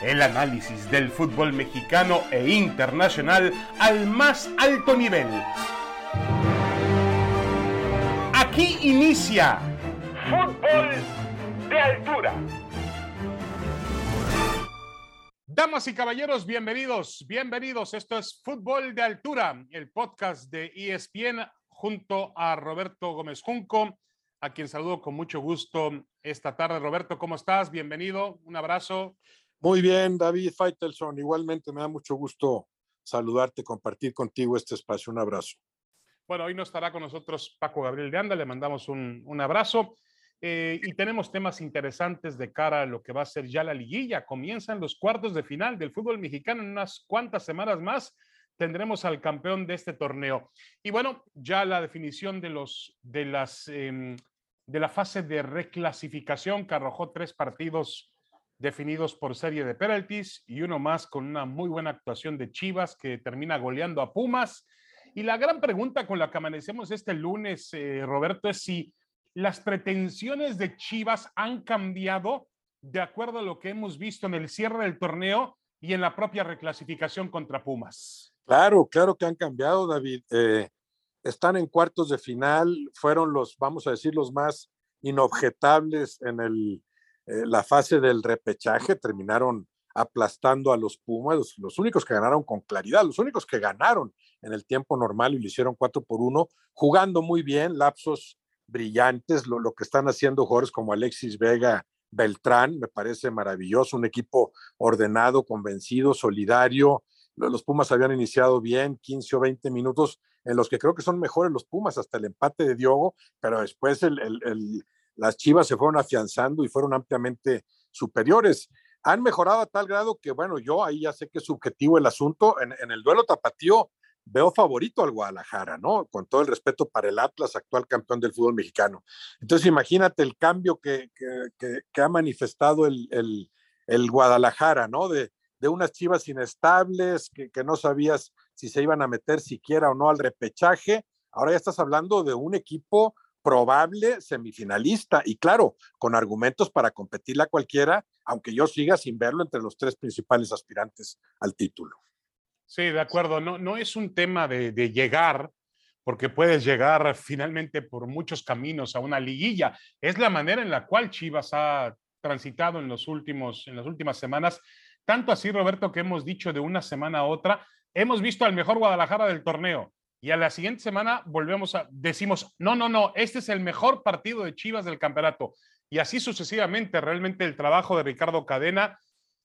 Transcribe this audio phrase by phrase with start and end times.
[0.00, 5.26] el análisis del fútbol mexicano e internacional al más alto nivel.
[8.34, 9.58] Aquí inicia
[10.30, 10.90] Fútbol
[11.68, 12.34] de Altura.
[15.46, 17.92] Damas y caballeros, bienvenidos, bienvenidos.
[17.92, 23.98] Esto es Fútbol de Altura, el podcast de ESPN junto a Roberto Gómez Junco,
[24.40, 25.90] a quien saludo con mucho gusto
[26.22, 26.78] esta tarde.
[26.78, 27.70] Roberto, ¿cómo estás?
[27.70, 29.16] Bienvenido, un abrazo.
[29.62, 31.16] Muy bien, David Feitelson.
[31.18, 32.66] Igualmente me da mucho gusto
[33.04, 35.12] saludarte, compartir contigo este espacio.
[35.12, 35.56] Un abrazo.
[36.26, 39.98] Bueno, hoy no estará con nosotros Paco Gabriel de Anda, le mandamos un, abrazo.
[40.40, 43.72] Eh, y tenemos temas interesantes de cara a lo que va a ser ya la
[43.72, 44.26] liguilla.
[44.26, 48.16] Comienzan los cuartos de final del fútbol mexicano en unas cuantas semanas más.
[48.56, 50.50] Tendremos al campeón de este torneo.
[50.82, 54.16] Y bueno, ya la definición de, los, de, las, em,
[54.66, 58.11] de la fase de reclasificación que arrojó tres partidos
[58.62, 62.96] definidos por serie de penalties y uno más con una muy buena actuación de Chivas
[62.96, 64.66] que termina goleando a Pumas.
[65.14, 68.94] Y la gran pregunta con la que amanecemos este lunes, eh, Roberto, es si
[69.34, 72.46] las pretensiones de Chivas han cambiado
[72.80, 76.14] de acuerdo a lo que hemos visto en el cierre del torneo y en la
[76.14, 78.32] propia reclasificación contra Pumas.
[78.46, 80.22] Claro, claro que han cambiado, David.
[80.30, 80.68] Eh,
[81.24, 84.70] están en cuartos de final, fueron los, vamos a decir, los más
[85.02, 86.82] inobjetables en el,
[87.26, 92.60] eh, la fase del repechaje, terminaron aplastando a los Pumas, los, únicos que ganaron con
[92.60, 96.48] claridad, los únicos que ganaron en el tiempo normal y lo hicieron 4 por 1,
[96.72, 102.88] jugando muy bien, lapsos brillantes, lo, que están haciendo jugadores como Alexis Vega, Beltrán, me
[102.88, 107.04] parece maravilloso, un equipo ordenado, convencido, solidario.
[107.36, 111.18] Los Pumas habían iniciado bien, 15 o 20 minutos, en los que creo que son
[111.18, 114.84] mejores los Pumas hasta el empate de Diogo, pero después el
[115.16, 118.70] las Chivas se fueron afianzando y fueron ampliamente superiores.
[119.02, 122.06] Han mejorado a tal grado que, bueno, yo ahí ya sé que es subjetivo el
[122.06, 122.56] asunto.
[122.60, 123.90] En, el duelo tapatío
[124.24, 126.06] veo favorito al Guadalajara, ¿no?
[126.06, 129.04] Con todo el respeto para el Atlas, actual campeón del fútbol mexicano.
[129.40, 131.10] Entonces, imagínate el cambio que,
[131.96, 135.08] ha manifestado el, Guadalajara, ¿no?
[135.08, 135.30] De,
[135.68, 140.18] unas chivas inestables, que, no sabías si se iban a meter siquiera o no al
[140.18, 141.04] repechaje.
[141.32, 147.46] Ahora ya estás hablando de un equipo probable semifinalista y claro, con argumentos para competirla
[147.46, 151.96] cualquiera, aunque yo siga sin verlo entre los tres principales aspirantes al título.
[152.66, 155.50] Sí, de acuerdo, no, no es un tema de, llegar,
[156.04, 159.78] porque puedes llegar finalmente por muchos caminos a una liguilla.
[160.00, 164.16] Es la manera en la cual Chivas ha transitado en, los últimos, en las últimas
[164.16, 164.60] semanas.
[165.04, 168.78] Tanto así, Roberto, que hemos dicho de una semana a otra, hemos visto al mejor
[168.78, 169.92] Guadalajara del torneo
[170.24, 174.04] y a la siguiente semana volvemos a, decimos, no, no, no, este es el mejor
[174.04, 175.54] partido de Chivas del campeonato.
[175.90, 179.00] Y así sucesivamente, realmente el trabajo de Ricardo Cadena,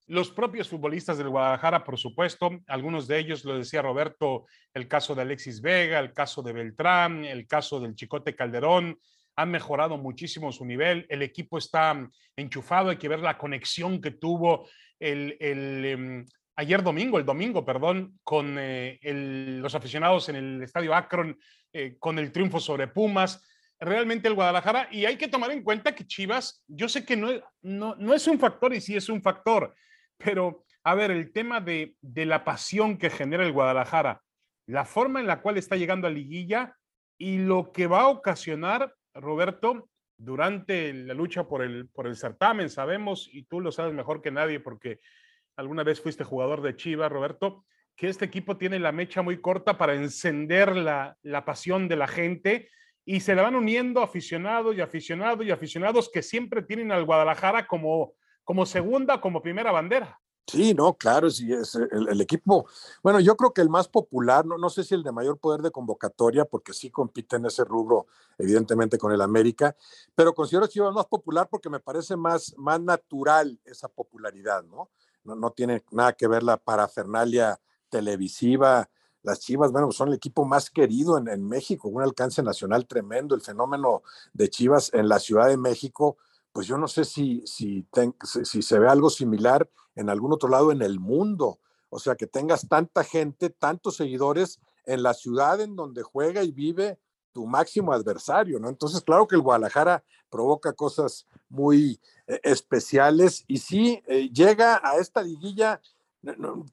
[0.06, 5.16] los propios futbolistas del Guadalajara, por supuesto, algunos de ellos, lo decía Roberto, el caso
[5.16, 9.00] de Alexis Vega, el caso de Beltrán, el caso del Chicote Calderón,
[9.36, 14.12] han mejorado muchísimo su nivel, el equipo está enchufado, hay que ver la conexión que
[14.12, 16.26] tuvo el, el, em,
[16.57, 19.00] ayer domingo, el domingo, perdón, con eh,
[19.62, 21.40] los aficionados en el Estadio Akron,
[21.72, 23.47] eh, con el triunfo sobre Pumas.
[23.79, 27.29] Realmente el Guadalajara, y hay que tomar en cuenta que Chivas, yo sé que no,
[27.62, 29.75] no, no es un factor y sí es un factor,
[30.18, 34.24] pero a ver, el tema de, de la pasión que genera el Guadalajara,
[34.66, 36.75] la forma en la cual está llegando a liguilla
[37.19, 42.72] y lo que va a ocasionar, Roberto, durante la lucha por el, por el certamen,
[42.72, 45.00] sabemos, y tú lo sabes mejor que nadie porque
[45.57, 49.78] alguna vez fuiste jugador de Chivas, Roberto, que este equipo tiene la mecha muy corta
[49.78, 52.69] para encender la, la pasión de la gente
[53.03, 57.68] y se le van uniendo aficionados y aficionados y aficionados que siempre tienen al Guadalajara
[57.68, 58.13] como,
[58.44, 60.19] como segunda, como primera bandera.
[60.50, 62.68] Sí, no, claro, sí, es el, equipo.
[63.03, 65.62] Bueno, yo creo que el más popular, no, no sé si el de mayor poder
[65.62, 68.07] de convocatoria, porque sí compite en ese rubro,
[68.38, 69.75] evidentemente, con el América,
[70.16, 74.89] pero considero Chivas más popular porque me parece más, más natural esa popularidad, ¿no?
[75.35, 77.59] No, tiene nada que ver la parafernalia
[77.89, 78.89] televisiva.
[79.24, 83.35] Las Chivas, bueno, son el equipo más querido en, México, un alcance nacional tremendo.
[83.35, 84.03] El fenómeno
[84.33, 86.18] de Chivas en la Ciudad de México,
[86.51, 87.85] pues yo no sé si, si,
[88.44, 91.59] si se ve algo similar en algún otro lado en el mundo.
[91.89, 96.51] O sea, que tengas tanta gente, tantos seguidores en la ciudad en donde juega y
[96.51, 97.00] vive
[97.33, 98.69] tu máximo adversario, ¿no?
[98.69, 102.00] Entonces, claro que el Guadalajara provoca cosas muy
[102.44, 105.81] especiales y sí eh, llega a esta liguilla,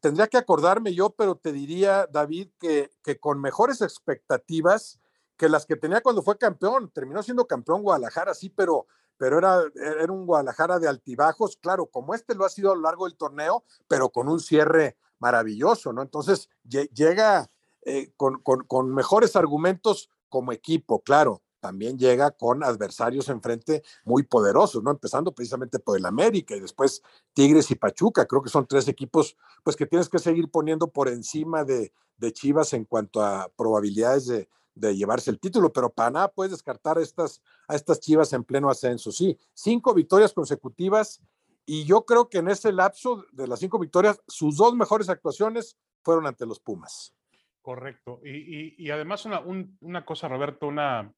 [0.00, 5.00] tendría que acordarme yo, pero te diría, David, que, que con mejores expectativas
[5.36, 6.90] que las que tenía cuando fue campeón.
[6.90, 8.86] Terminó siendo campeón Guadalajara, sí, pero,
[9.16, 12.82] pero era, era un Guadalajara de altibajos, claro, como este lo ha sido a lo
[12.82, 16.02] largo del torneo, pero con un cierre maravilloso, ¿no?
[16.02, 17.50] Entonces llega
[17.82, 24.82] eh, con, con, mejores argumentos como equipo, claro, también llega con adversarios enfrente muy poderosos,
[24.82, 24.90] ¿no?
[24.90, 27.02] Empezando precisamente por el América y después
[27.32, 28.26] Tigres y Pachuca.
[28.26, 32.32] Creo que son tres equipos, pues que tienes que seguir poniendo por encima de, de
[32.34, 36.98] Chivas en cuanto a probabilidades de, de llevarse el título, pero para nada puedes descartar
[36.98, 39.10] estas, a estas Chivas en pleno ascenso.
[39.10, 41.22] Sí, cinco victorias consecutivas
[41.64, 45.78] y yo creo que en ese lapso de las cinco victorias, sus dos mejores actuaciones
[46.02, 47.14] fueron ante los Pumas.
[47.62, 48.20] Correcto.
[48.22, 51.14] Y, además una, una, cosa, Roberto, una,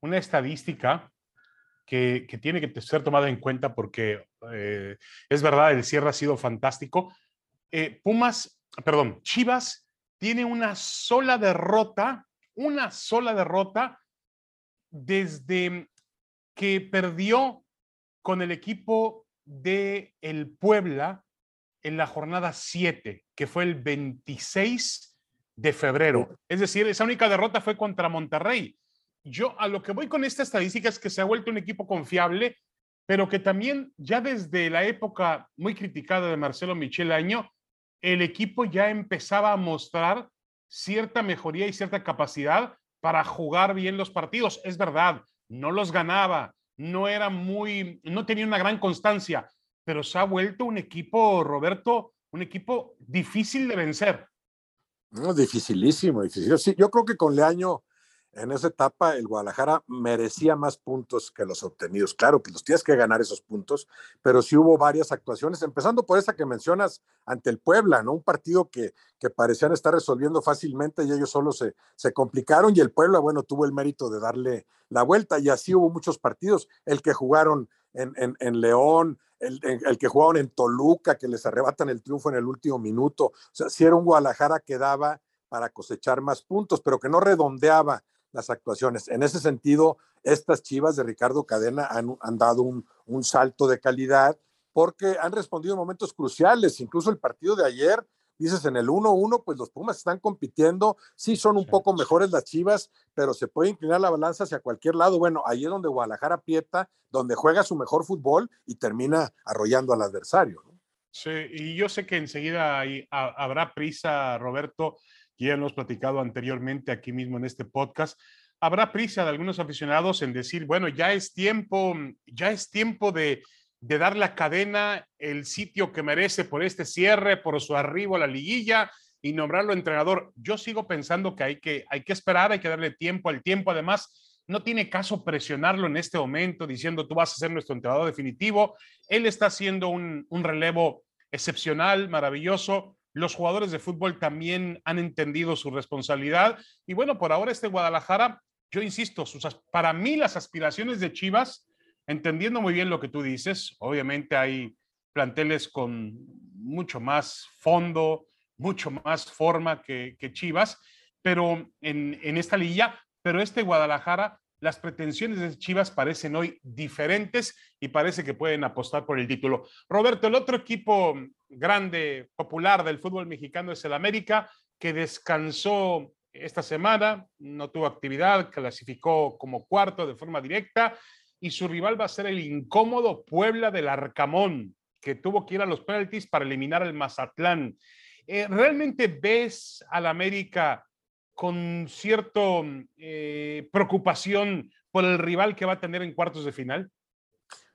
[0.00, 1.10] una estadística
[1.86, 4.96] que, que, tiene que ser tomada en cuenta porque eh,
[5.28, 7.14] es verdad, el cierre ha sido fantástico.
[7.70, 12.28] Eh, Pumas, perdón, Chivas tiene una sola derrota
[12.58, 14.00] una sola derrota
[14.90, 15.88] desde
[16.54, 17.64] que perdió
[18.20, 21.24] con el equipo de el Puebla
[21.82, 25.16] en la jornada 7, que fue el 26
[25.54, 26.36] de febrero.
[26.48, 28.76] Es decir, esa única derrota fue contra Monterrey.
[29.30, 31.86] Yo a lo que voy con esta estadística es que se ha vuelto un equipo
[31.86, 32.56] confiable,
[33.06, 37.50] pero que también ya desde la época muy criticada de Marcelo Michel Año,
[38.02, 40.28] el equipo ya empezaba a mostrar
[40.68, 44.60] cierta mejoría y cierta capacidad para jugar bien los partidos.
[44.64, 49.48] Es verdad, no los ganaba, no era muy, no tenía una gran constancia,
[49.84, 54.26] pero se ha vuelto un equipo, Roberto, un equipo difícil de vencer.
[55.10, 56.76] No, dificilísimo, difícil.
[56.76, 57.82] Yo creo que con Leaño
[58.32, 62.14] en esa etapa el Guadalajara merecía más puntos que los obtenidos.
[62.14, 63.88] Claro que los tienes que ganar esos puntos,
[64.22, 68.12] pero sí hubo varias actuaciones, empezando por esa que mencionas ante el Puebla, ¿no?
[68.12, 72.80] Un partido que, que parecían estar resolviendo fácilmente y ellos solo se, se complicaron y
[72.80, 76.68] el Puebla, bueno, tuvo el mérito de darle la vuelta y así hubo muchos partidos,
[76.84, 81.88] el que jugaron en, en, León, el, el, que jugaron en Toluca, que les arrebatan
[81.88, 83.26] el triunfo en el último minuto.
[83.26, 87.20] O sea, si era un Guadalajara que daba para cosechar más puntos, pero que no
[87.20, 89.08] redondeaba las actuaciones.
[89.08, 94.38] En ese sentido, estas chivas de Ricardo Cadena han, dado un, un, salto de calidad
[94.72, 96.80] porque han respondido en momentos cruciales.
[96.80, 98.06] Incluso el partido de ayer,
[98.38, 100.96] dices en el 1-1, pues los Pumas están compitiendo.
[101.16, 104.94] Sí, son un poco mejores las chivas, pero se puede inclinar la balanza hacia cualquier
[104.94, 105.18] lado.
[105.18, 110.02] Bueno, ahí es donde Guadalajara aprieta, donde juega su mejor fútbol y termina arrollando al
[110.02, 110.62] adversario.
[111.10, 114.98] Sí, y yo sé que enseguida habrá prisa, Roberto,
[115.46, 118.18] ya hemos platicado anteriormente aquí mismo en este podcast,
[118.60, 121.94] habrá prisa de algunos aficionados en decir, bueno, ya es tiempo,
[122.26, 123.42] ya es tiempo de,
[123.80, 128.20] de dar la cadena el sitio que merece por este cierre, por su arribo a
[128.20, 128.90] la liguilla
[129.22, 130.32] y nombrarlo entrenador.
[130.36, 133.70] Yo sigo pensando que hay que, hay que esperar, hay que darle tiempo al tiempo.
[133.70, 138.06] Además, no tiene caso presionarlo en este momento diciendo tú vas a ser nuestro entrenador
[138.06, 138.76] definitivo.
[139.08, 142.97] Él está haciendo un relevo excepcional, maravilloso.
[143.12, 146.58] Los jugadores de fútbol también han entendido su responsabilidad.
[146.86, 151.66] Y bueno, por ahora este Guadalajara, yo insisto, sus, para mí las aspiraciones de Chivas,
[152.06, 154.76] entendiendo muy bien lo que tú dices, obviamente hay
[155.12, 156.14] planteles con
[156.54, 158.26] mucho más fondo,
[158.56, 160.78] mucho más forma que, Chivas,
[161.22, 167.56] pero en, en esta liga, pero este Guadalajara las pretensiones de Chivas parecen hoy diferentes
[167.80, 169.66] y parece que pueden apostar por el título.
[169.88, 171.14] Roberto, el otro equipo
[171.48, 178.50] grande, popular del fútbol mexicano es el América, que descansó esta semana, no tuvo actividad,
[178.50, 180.96] clasificó como cuarto de forma directa
[181.40, 185.62] y su rival va a ser el incómodo Puebla del Arcamón, que tuvo que ir
[185.62, 187.76] a los penaltis para eliminar al Mazatlán.
[188.26, 190.84] Eh, ¿Realmente ves al América
[191.34, 192.40] con cierta
[192.96, 196.90] eh, preocupación por el rival que va a tener en cuartos de final?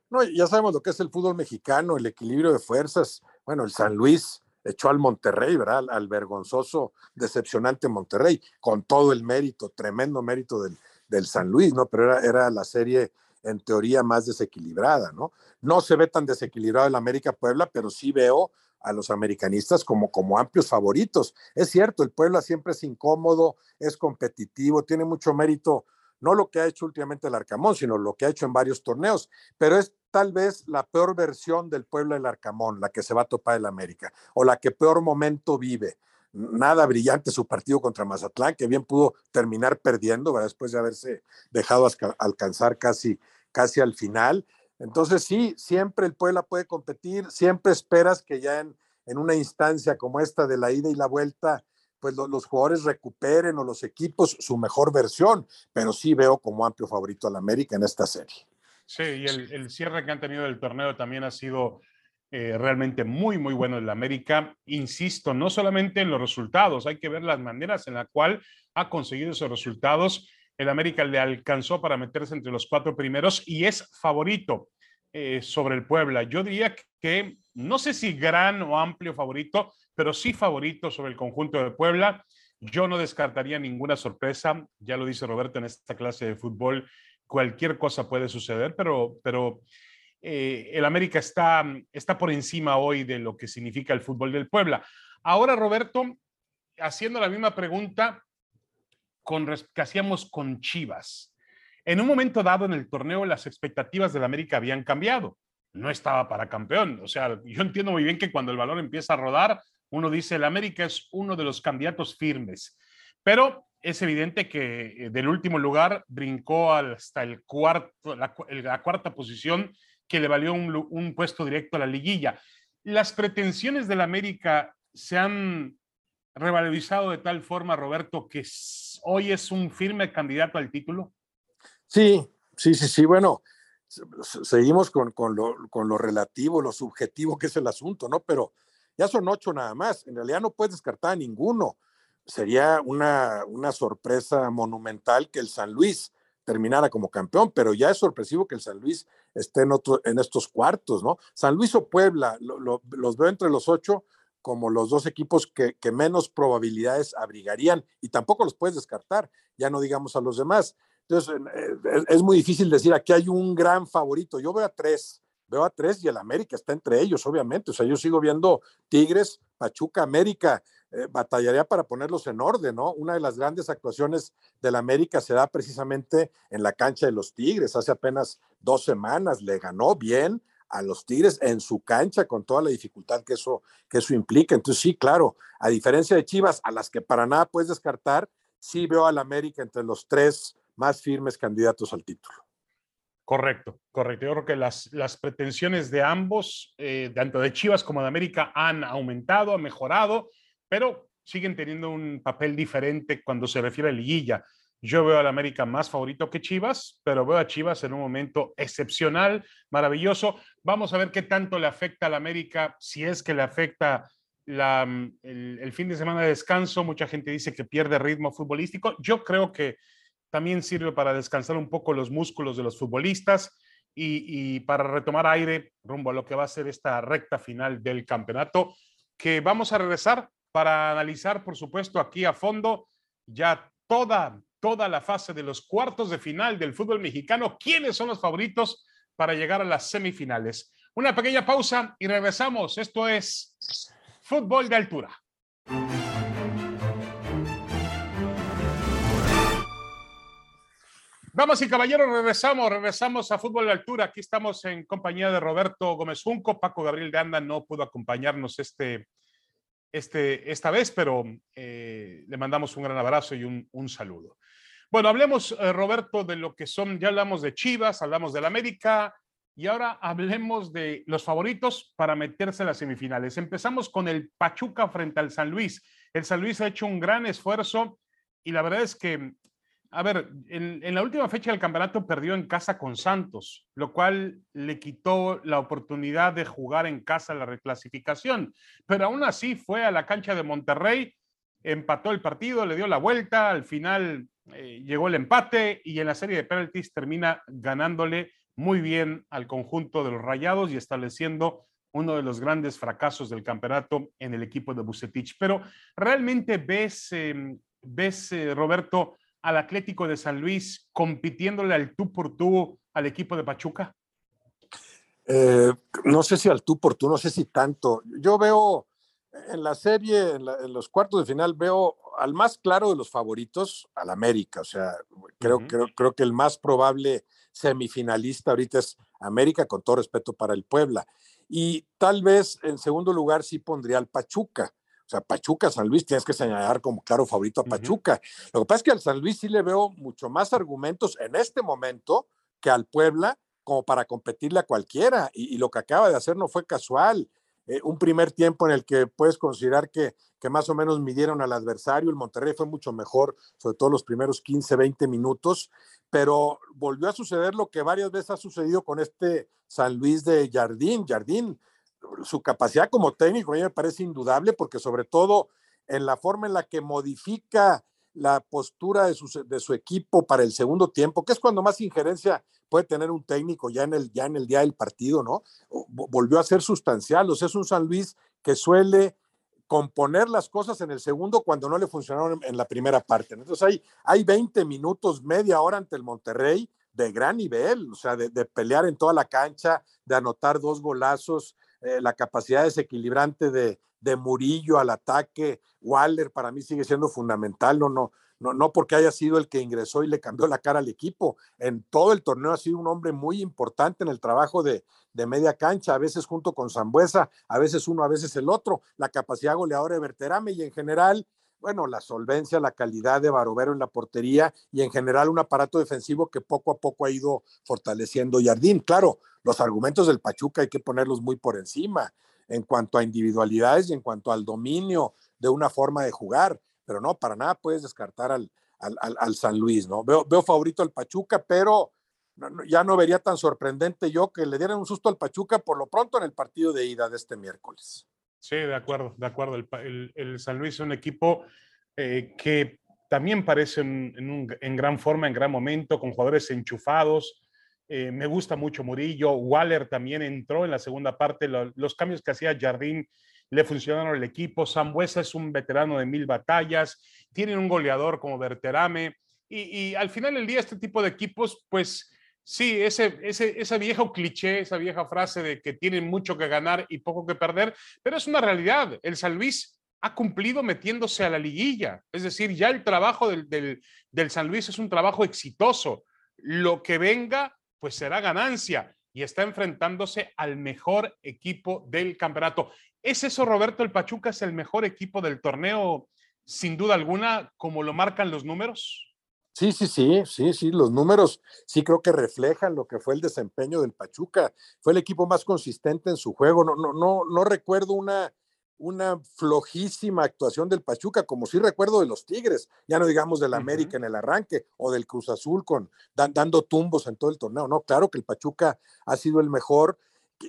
[0.09, 3.23] No, ya sabemos lo que es el fútbol mexicano, el equilibrio de fuerzas.
[3.45, 5.85] Bueno, el San Luis echó al Monterrey, ¿verdad?
[5.89, 11.85] Al vergonzoso, decepcionante Monterrey, con todo el mérito, tremendo mérito del, San Luis, ¿no?
[11.85, 13.11] Pero era, era, la serie
[13.43, 15.31] en teoría más desequilibrada, ¿no?
[15.61, 18.51] No se ve tan desequilibrado el América Puebla, pero sí veo
[18.83, 21.33] a los americanistas como, como amplios favoritos.
[21.55, 25.85] Es cierto, el Puebla siempre es incómodo, es competitivo, tiene mucho mérito,
[26.23, 28.81] no lo que ha hecho últimamente el Arcamón, sino lo que ha hecho en varios
[28.81, 33.13] torneos, pero es tal vez la peor versión del Puebla del Arcamón, la que se
[33.13, 35.97] va a topar el América, o la que peor momento vive.
[36.31, 41.87] Nada brillante su partido contra Mazatlán, que bien pudo terminar perdiendo después de haberse dejado
[42.17, 43.19] alcanzar casi,
[43.51, 44.45] casi al final
[44.83, 48.75] entonces sí, siempre el Puebla puede competir, siempre esperas que ya en,
[49.17, 51.63] una instancia como esta de la ida y la vuelta,
[52.03, 56.85] pues los jugadores recuperen o los equipos su mejor versión, pero sí veo como amplio
[56.85, 58.45] favorito al América en esta serie.
[58.85, 61.79] Sí, y el, cierre que han tenido del torneo también ha sido
[62.29, 64.53] eh, realmente muy, muy bueno en la América.
[64.65, 68.41] Insisto, no solamente en los resultados, hay que ver las maneras en la cual
[68.75, 70.29] ha conseguido esos resultados.
[70.57, 74.67] El América le alcanzó para meterse entre los cuatro primeros y es favorito
[75.13, 76.23] eh, sobre el Puebla.
[76.23, 81.17] Yo diría que no sé si gran o amplio favorito, pero sí favorito sobre el
[81.17, 82.25] conjunto de Puebla.
[82.59, 86.89] Yo no descartaría ninguna sorpresa, ya lo dice Roberto en esta clase de fútbol,
[87.27, 89.61] cualquier cosa puede suceder, pero, pero
[90.21, 94.47] eh, el América está, está por encima hoy de lo que significa el fútbol del
[94.47, 94.85] Puebla.
[95.23, 96.17] Ahora, Roberto,
[96.77, 98.23] haciendo la misma pregunta
[99.23, 101.33] con, que hacíamos con Chivas.
[101.85, 105.37] En un momento dado en el torneo, las expectativas del América habían cambiado.
[105.73, 107.01] No estaba para campeón.
[107.03, 109.61] O sea, yo entiendo muy bien que cuando el balón empieza a rodar,
[109.93, 112.75] uno dice, el América es uno de los candidatos firmes.
[113.21, 119.71] Pero es evidente que eh, del último lugar brincó hasta el cuarto, la, cuarta posición
[120.07, 122.39] que le valió un, puesto directo a la liguilla.
[122.83, 125.77] Las pretensiones del América se han
[126.33, 128.43] revalorizado de tal forma, Roberto, que
[129.03, 131.13] hoy es un firme candidato al título.
[131.85, 133.05] Sí, sí, sí, sí.
[133.05, 133.43] Bueno,
[133.87, 138.21] seguimos con, con, lo, con lo relativo, lo subjetivo que es el asunto, ¿no?
[138.21, 138.53] Pero
[138.97, 140.05] ya son ocho nada más.
[140.07, 141.77] En realidad no puedes descartar a ninguno
[142.25, 146.11] sería una, una sorpresa monumental que el San Luis
[146.45, 150.19] terminara como campeón, pero ya es sorpresivo que el San Luis esté en, otro, en
[150.19, 151.17] estos cuartos, ¿no?
[151.33, 154.05] San Luis o Puebla, los veo entre los ocho
[154.41, 159.79] como los dos equipos que, menos probabilidades abrigarían y tampoco los puedes descartar, ya no
[159.79, 160.75] digamos a los demás.
[161.07, 164.39] Entonces, eh, es muy difícil decir, aquí hay un gran favorito.
[164.41, 165.22] Yo veo a tres,
[165.53, 167.71] veo a tres y el América está entre ellos, obviamente.
[167.71, 172.93] O sea, yo sigo viendo Tigres, Pachuca, América, eh, batallaría para ponerlos en orden, ¿no?
[172.93, 177.33] Una de las grandes actuaciones del América se da precisamente en la cancha de los
[177.33, 177.75] Tigres.
[177.75, 182.63] Hace apenas dos semanas le ganó bien a los Tigres en su cancha con toda
[182.63, 184.55] la dificultad que eso, que eso implica.
[184.55, 188.27] Entonces, sí, claro, a diferencia de Chivas, a las que para nada puedes descartar,
[188.59, 192.42] sí veo al América entre los tres más firmes candidatos al título.
[193.25, 194.25] Correcto, correcto.
[194.25, 198.51] Yo creo que las, las pretensiones de ambos, eh, tanto de Chivas como de América,
[198.53, 200.29] han aumentado, han mejorado
[200.73, 204.43] pero siguen teniendo un papel diferente cuando se refiere a liguilla.
[204.81, 208.55] Yo veo al América más favorito que Chivas, pero veo a Chivas en un momento
[208.57, 210.39] excepcional, maravilloso.
[210.63, 214.09] Vamos a ver qué tanto le afecta al América, si es que le afecta
[214.47, 214.81] la,
[215.21, 216.83] el, fin de semana de descanso.
[216.83, 218.95] Mucha gente dice que pierde ritmo futbolístico.
[218.99, 219.77] Yo creo que
[220.33, 223.55] también sirve para descansar un poco los músculos de los futbolistas
[223.93, 227.83] y, y para retomar aire rumbo a lo que va a ser esta recta final
[227.83, 228.73] del campeonato,
[229.15, 232.89] que vamos a regresar para analizar, por supuesto, aquí a fondo
[233.27, 238.07] ya toda, toda la fase de los cuartos de final del fútbol mexicano, quiénes son
[238.07, 238.83] los favoritos
[239.15, 240.73] para llegar a las semifinales.
[240.95, 242.79] Una pequeña pausa y regresamos.
[242.79, 243.55] Esto es
[244.23, 245.15] fútbol de altura.
[251.35, 254.05] Vamos y caballeros, regresamos, regresamos a Fútbol de Altura.
[254.05, 256.59] Aquí estamos en compañía de Roberto Gómez Junco.
[256.59, 259.07] Paco Gabriel de Anda no pudo acompañarnos este,
[259.91, 261.23] este, esta vez, pero
[261.55, 264.37] eh, le mandamos un gran abrazo y un, saludo.
[264.91, 269.15] Bueno, hablemos, eh, Roberto, de lo que son, ya hablamos de Chivas, hablamos del América
[269.55, 273.39] y ahora hablemos de los favoritos para meterse a las semifinales.
[273.39, 275.83] Empezamos con el Pachuca frente al San Luis.
[276.13, 277.97] El San Luis ha hecho un gran esfuerzo
[278.43, 279.33] y la verdad es que
[279.95, 284.39] a ver, en, la última fecha del campeonato perdió en casa con Santos, lo cual
[284.53, 288.53] le quitó la oportunidad de jugar en casa la reclasificación.
[288.87, 291.13] Pero aún así fue a la cancha de Monterrey,
[291.61, 296.07] empató el partido, le dio la vuelta, al final eh, llegó el empate y en
[296.07, 301.67] la serie de penalties termina ganándole muy bien al conjunto de los Rayados y estableciendo
[301.93, 305.35] uno de los grandes fracasos del campeonato en el equipo de Bucetich.
[305.39, 305.61] Pero
[305.95, 312.35] realmente ves, em, ves eh, Roberto, al Atlético de San Luis compitiéndole al tú por
[312.35, 313.95] tú al equipo de Pachuca?
[315.25, 315.71] Eh,
[316.05, 318.01] no sé si al tú por tú, no sé si tanto.
[318.19, 318.87] Yo veo
[319.49, 323.87] en la serie, en, los cuartos de final, veo al más claro de los favoritos,
[323.95, 324.61] al América.
[324.61, 324.95] O sea,
[325.39, 330.53] creo, creo, creo que el más probable semifinalista ahorita es América, con todo respeto para
[330.53, 331.05] el Puebla.
[331.49, 334.73] Y tal vez en segundo lugar sí pondría al Pachuca
[335.13, 338.21] sea, Pachuca, San Luis, tienes que señalar como claro favorito a Pachuca.
[338.53, 341.35] Lo que pasa es que al San Luis sí le veo mucho más argumentos en
[341.35, 342.27] este momento
[342.59, 345.29] que al Puebla como para competirle a cualquiera.
[345.33, 347.29] Y, lo que acaba de hacer no fue casual.
[347.65, 351.41] eh, un primer tiempo en el que puedes considerar que, que más o menos midieron
[351.41, 352.09] al adversario.
[352.09, 355.71] El Monterrey fue mucho mejor, sobre todo los primeros 15, 20 minutos,
[356.09, 360.49] pero volvió a suceder lo que varias veces ha sucedido con este San Luis de
[360.51, 361.05] Jardín.
[361.07, 361.57] Jardín,
[362.23, 365.49] su capacidad como técnico a mí me parece indudable porque sobre todo
[365.87, 367.83] en la forma en la que modifica
[368.13, 371.81] la postura de su, de su, equipo para el segundo tiempo, que es cuando más
[371.81, 375.43] injerencia puede tener un técnico ya en el, ya en el día del partido, ¿no?
[375.89, 379.15] Volvió a ser sustancial, o sea, es un San Luis que suele
[379.67, 383.33] componer las cosas en el segundo cuando no le funcionaron en, la primera parte.
[383.33, 388.15] Entonces hay, hay 20 minutos, media hora ante el Monterrey de gran nivel, o sea,
[388.15, 393.51] de, de pelear en toda la cancha, de anotar dos golazos, eh, la capacidad desequilibrante
[393.51, 398.71] de, de Murillo al ataque, Waller para mí sigue siendo fundamental, no, no, no, no
[398.71, 401.37] porque haya sido el que ingresó y le cambió la cara al equipo.
[401.57, 405.25] En todo el torneo ha sido un hombre muy importante en el trabajo de, de
[405.25, 409.09] media cancha, a veces junto con Zambuesa, a veces uno, a veces el otro, la
[409.09, 411.25] capacidad goleadora de Berterame y en general,
[411.63, 415.79] bueno, la solvencia, la calidad de Barovero en la portería y en general un aparato
[415.79, 418.79] defensivo que poco a poco ha ido fortaleciendo Jardín.
[418.79, 422.13] Claro, los argumentos del Pachuca hay que ponerlos muy por encima
[422.49, 426.99] en cuanto a individualidades y en cuanto al dominio de una forma de jugar, pero
[426.99, 430.03] no, para nada puedes descartar al, al, San Luis, ¿no?
[430.03, 431.93] Veo, veo favorito al Pachuca, pero
[432.67, 435.87] ya no vería tan sorprendente yo que le dieran un susto al Pachuca por lo
[435.87, 438.05] pronto en el partido de ida de este miércoles.
[438.43, 439.55] Sí, de acuerdo, de acuerdo.
[439.55, 441.45] El, San Luis es un equipo
[441.95, 447.41] eh, que también parece en, gran forma, en gran momento, con jugadores enchufados,
[447.87, 449.31] eh, me gusta mucho Murillo.
[449.31, 451.47] Waller también entró en la segunda parte.
[451.47, 453.07] Lo, los cambios que hacía Jardín
[453.49, 454.65] le funcionaron al equipo.
[454.65, 457.01] Sambuesa es un veterano de mil batallas.
[457.31, 459.15] Tienen un goleador como Berterame.
[459.47, 462.12] Y, al final del día, este tipo de equipos, pues
[462.43, 467.25] sí, ese, ese, cliché, esa vieja frase de que tienen mucho que ganar y poco
[467.25, 468.99] que perder, pero es una realidad.
[469.01, 472.01] El San Luis ha cumplido metiéndose a la liguilla.
[472.11, 473.81] Es decir, ya el trabajo del, del,
[474.11, 476.03] del San Luis es un trabajo exitoso.
[476.37, 482.71] Lo que venga pues será ganancia y está enfrentándose al mejor equipo del campeonato.
[483.01, 483.83] ¿Es eso, Roberto?
[483.83, 486.07] ¿El Pachuca es el mejor equipo del torneo,
[486.45, 489.12] sin duda alguna, como lo marcan los números?
[489.55, 493.21] Sí, sí, sí, sí, sí, los números sí creo que reflejan lo que fue el
[493.21, 494.51] desempeño del Pachuca.
[494.81, 496.63] Fue el equipo más consistente en su juego.
[496.63, 498.33] No, no, no, no recuerdo una,
[498.79, 503.53] una flojísima actuación del Pachuca, como sí recuerdo de los Tigres, ya no digamos del
[503.53, 507.67] América en el arranque o del Cruz Azul con dando tumbos en todo el torneo.
[507.67, 509.99] No, claro que el Pachuca ha sido el mejor.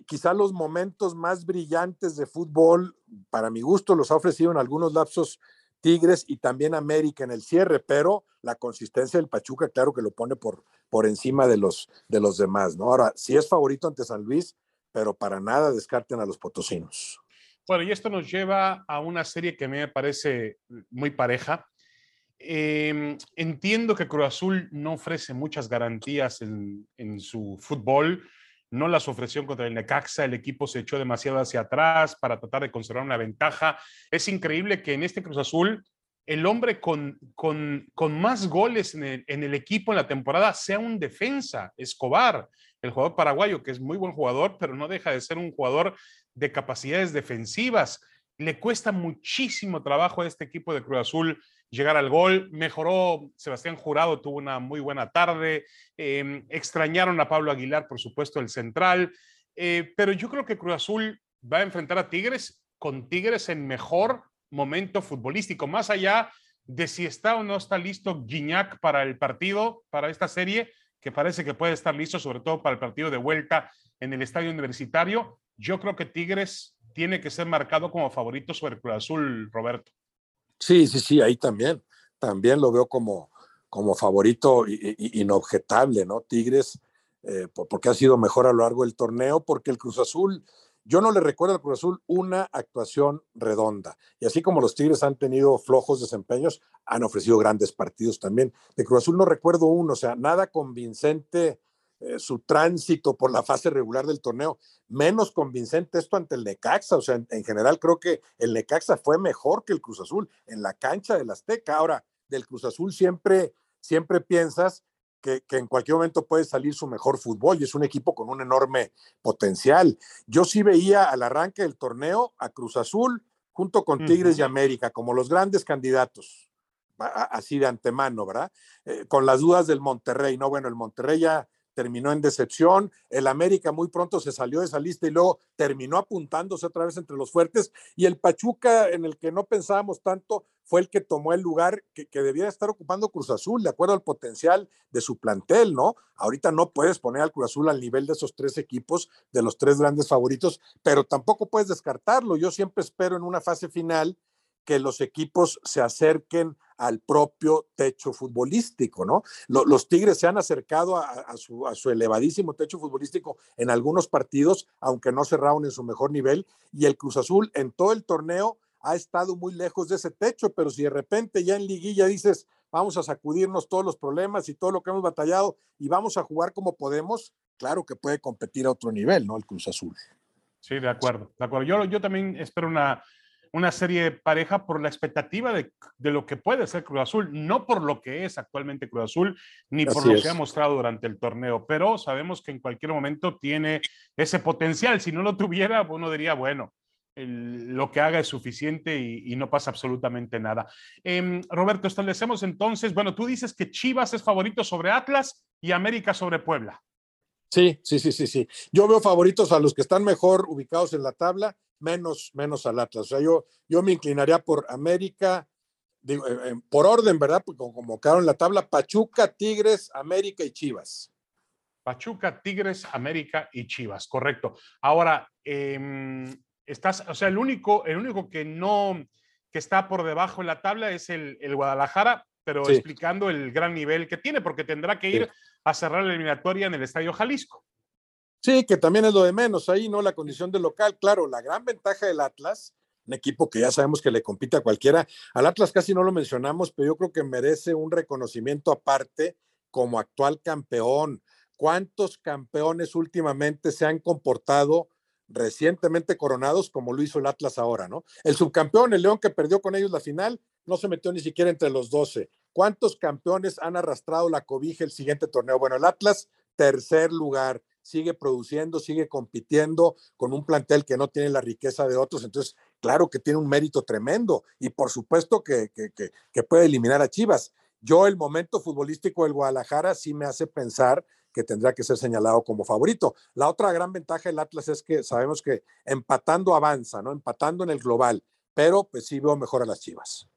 [0.07, 2.97] Quizá los momentos más brillantes de fútbol,
[3.29, 5.39] para mi gusto, los ha ofrecido en algunos lapsos
[5.85, 10.13] Tigres y también América en el cierre, pero la consistencia del Pachuca, claro que lo
[10.13, 12.85] pone por, por encima de los, de los demás, ¿no?
[12.85, 14.57] Ahora, sí es favorito ante San Luis,
[14.93, 17.21] pero para nada descarten a los potosinos.
[17.69, 20.57] Bueno, y esto nos lleva a una serie que me parece
[20.89, 21.67] muy pareja.
[22.39, 28.27] Eh, entiendo que Cruz Azul no ofrece muchas garantías en, en, su fútbol,
[28.75, 32.63] no las ofreció contra el Necaxa, el equipo se echó demasiado hacia atrás para tratar
[32.63, 33.79] de conservar una ventaja.
[34.11, 35.85] Es increíble que en este Cruz Azul
[36.27, 37.87] el hombre con, con,
[38.21, 42.49] más goles en el, equipo en la temporada sea un defensa, Escobar,
[42.81, 45.97] el jugador paraguayo, que es muy buen jugador, pero no deja de ser un jugador
[46.35, 48.01] de capacidades defensivas.
[48.39, 51.43] Le cuesta muchísimo trabajo a este equipo de Cruz Azul
[51.75, 52.49] llegar al gol.
[52.53, 55.67] Mejoró, Sebastián Jurado tuvo una muy buena tarde.
[55.97, 59.13] Eh, extrañaron a Pablo Aguilar, por supuesto, el central.
[59.57, 61.21] Eh, pero yo creo que Cruz Azul
[61.53, 66.31] va a enfrentar a Tigres con Tigres en mejor momento futbolístico, más allá
[66.65, 71.13] de si está o no está listo Guiñac para el partido, para esta serie, que
[71.13, 74.51] parece que puede estar listo, sobre todo para el partido de vuelta en el estadio
[74.51, 75.39] universitario.
[75.57, 79.93] Yo creo que Tigres tiene que ser marcado como favorito sobre Cruz Azul, Roberto.
[80.59, 81.83] Sí, sí, sí, ahí también.
[82.19, 83.31] También lo veo como,
[83.69, 86.23] como favorito inobjetable, ¿no?
[86.23, 86.81] Tigres,
[87.23, 90.45] eh, porque ha sido mejor a lo largo del torneo, porque el Cruz Azul,
[90.85, 93.97] yo no le recuerdo al Cruz Azul una actuación redonda.
[94.21, 98.53] Y así como los Tigres han tenido flojos desempeños, han ofrecido grandes partidos también.
[98.77, 101.61] De Cruz Azul no recuerdo uno, o sea, nada convincente
[102.15, 104.59] eh, su tránsito por la fase regular del torneo.
[104.89, 106.97] Menos convincente esto ante el Necaxa.
[106.97, 110.29] O sea, en, en, general creo que el Necaxa fue mejor que el Cruz Azul
[110.47, 111.77] en la cancha del Azteca.
[111.77, 114.85] Ahora, del Cruz Azul siempre, siempre piensas
[115.21, 118.29] que, que, en cualquier momento puede salir su mejor fútbol y es un equipo con
[118.29, 119.99] un enorme potencial.
[120.27, 124.41] Yo sí veía al arranque del torneo a Cruz Azul junto con Tigres uh -huh.
[124.41, 126.51] y América como los grandes candidatos,
[126.99, 128.53] así de antemano, ¿verdad?
[128.85, 130.51] Eh, con las dudas del Monterrey, ¿no?
[130.51, 132.91] Bueno, el Monterrey ya terminó en decepción.
[133.11, 136.97] El América muy pronto se salió de esa lista y luego terminó apuntándose otra vez
[136.97, 137.73] entre los fuertes.
[137.97, 141.85] Y el Pachuca, en el que no pensábamos tanto, fue el que tomó el lugar
[141.93, 145.95] que, que debía estar ocupando Cruz Azul, de acuerdo al potencial de su plantel, ¿no?
[146.17, 149.59] Ahorita no puedes poner al Cruz Azul al nivel de esos tres equipos, de los
[149.59, 152.37] tres grandes favoritos, pero tampoco puedes descartarlo.
[152.37, 154.17] Yo siempre espero en una fase final
[154.65, 159.23] que los equipos se acerquen al propio techo futbolístico, ¿no?
[159.49, 165.25] Los Tigres se han acercado a, su, elevadísimo techo futbolístico en algunos partidos, aunque no
[165.25, 169.37] cerraron en su mejor nivel, y el Cruz Azul en todo el torneo ha estado
[169.37, 173.03] muy lejos de ese techo, pero si de repente ya en liguilla dices, vamos a
[173.03, 176.77] sacudirnos todos los problemas y todo lo que hemos batallado y vamos a jugar como
[176.77, 179.37] podemos, claro que puede competir a otro nivel, ¿no?
[179.37, 179.95] El Cruz Azul.
[180.61, 181.85] Sí, de acuerdo, de acuerdo.
[181.85, 183.03] Yo también espero una
[183.55, 185.71] una serie pareja por la expectativa de,
[186.11, 189.39] lo que puede ser Cruz Azul, no por lo que es actualmente Cruz Azul,
[189.71, 193.39] ni por lo que ha mostrado durante el torneo, pero sabemos que en cualquier momento
[193.39, 193.81] tiene
[194.17, 195.01] ese potencial.
[195.01, 196.73] Si no lo tuviera, uno diría, bueno,
[197.15, 200.67] lo que haga es suficiente y, no pasa absolutamente nada.
[201.05, 206.13] Em, Roberto, establecemos entonces, bueno, tú dices que Chivas es favorito sobre Atlas y América
[206.13, 206.83] sobre Puebla.
[207.51, 208.49] Sí, sí, sí, sí, sí.
[208.73, 212.81] Yo veo favoritos a los que están mejor ubicados en la tabla menos, menos al
[212.81, 213.07] Atlas.
[213.07, 215.47] O sea, yo, yo me inclinaría por América,
[216.01, 217.43] digo, eh, eh, por orden, ¿verdad?
[217.45, 221.13] Porque como quedaron en la tabla, Pachuca, Tigres, América y Chivas.
[221.85, 224.57] Pachuca, Tigres, América y Chivas, correcto.
[224.81, 229.07] Ahora, em, estás, o sea, el único, el único que no,
[229.53, 234.07] que está por debajo de la tabla es el, Guadalajara, pero explicando el gran nivel
[234.07, 235.31] que tiene, porque tendrá que ir
[235.65, 237.65] a cerrar la eliminatoria en el Estadio Jalisco.
[238.41, 240.03] Sí, que también es lo de menos ahí, ¿no?
[240.03, 240.99] La condición de local.
[241.01, 242.75] Claro, la gran ventaja del Atlas,
[243.07, 245.07] un equipo que ya sabemos que le compite a cualquiera.
[245.33, 249.39] Al Atlas casi no lo mencionamos, pero yo creo que merece un reconocimiento aparte
[249.71, 251.23] como actual campeón.
[251.57, 254.89] ¿Cuántos campeones últimamente se han comportado
[255.29, 258.05] recientemente coronados como lo hizo el Atlas ahora, ¿no?
[258.25, 261.51] El subcampeón, el León que perdió con ellos la final, no se metió ni siquiera
[261.51, 262.31] entre los 12.
[262.53, 265.59] ¿Cuántos campeones han arrastrado la cobija el siguiente torneo?
[265.59, 271.29] Bueno, el Atlas, tercer lugar sigue produciendo, sigue compitiendo con un plantel que no tiene
[271.29, 272.25] la riqueza de otros.
[272.25, 277.09] Entonces, claro que tiene un mérito tremendo y por supuesto que, que, puede eliminar a
[277.09, 277.53] Chivas.
[277.81, 282.43] Yo el momento futbolístico del Guadalajara sí me hace pensar que tendrá que ser señalado
[282.43, 283.15] como favorito.
[283.35, 287.13] La otra gran ventaja del Atlas es que sabemos que empatando avanza, ¿no?
[287.13, 288.25] Empatando en el global,
[288.55, 290.29] pero pues sí veo mejor a las Chivas.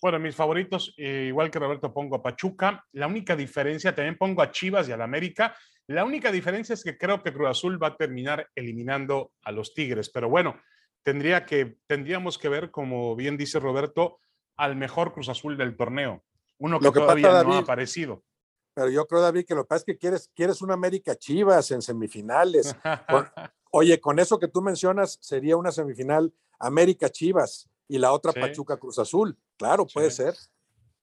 [0.00, 2.84] Bueno, mis favoritos, eh, igual que Roberto, pongo a Pachuca.
[2.92, 5.54] La única diferencia, también pongo a Chivas y al América.
[5.86, 9.74] La única diferencia es que creo que Cruz Azul va a terminar eliminando a los
[9.74, 10.58] Tigres, pero bueno,
[11.02, 14.20] tendría que, tendríamos que ver, como bien dice Roberto,
[14.56, 16.22] al mejor Cruz Azul del torneo,
[16.58, 18.22] uno que, todavía no ha aparecido.
[18.72, 21.70] Pero yo creo, David, que lo que pasa es que quieres, quieres una América Chivas
[21.72, 22.74] en semifinales.
[23.72, 28.76] oye, con eso que tú mencionas, sería una semifinal América Chivas y la otra Pachuca
[28.76, 29.36] Cruz Azul.
[29.60, 30.32] Claro, puede ser.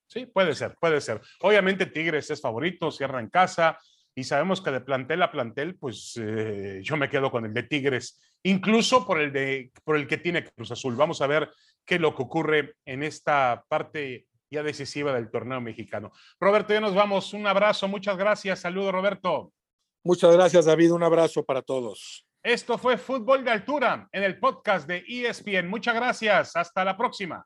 [0.08, 1.22] Sí, puede ser, puede ser.
[1.42, 3.78] Obviamente Tigres es favorito, cierra en casa,
[4.16, 7.62] y sabemos que de plantel a plantel, pues eh, yo me quedo con el de
[7.62, 10.96] Tigres, incluso por el, de, por el que tiene Cruz Azul.
[10.96, 11.52] Vamos a ver
[11.86, 16.12] qué es lo que ocurre en esta parte ya decisiva del torneo mexicano.
[16.40, 17.32] Roberto, ya nos vamos.
[17.34, 18.62] Un abrazo, muchas gracias.
[18.62, 19.54] Saludos, Roberto.
[20.04, 20.94] Muchas gracias, David.
[20.94, 22.26] Un abrazo para todos.
[22.42, 25.68] Esto fue Fútbol de Altura en el podcast de ESPN.
[25.68, 26.56] Muchas gracias.
[26.56, 27.46] Hasta la próxima.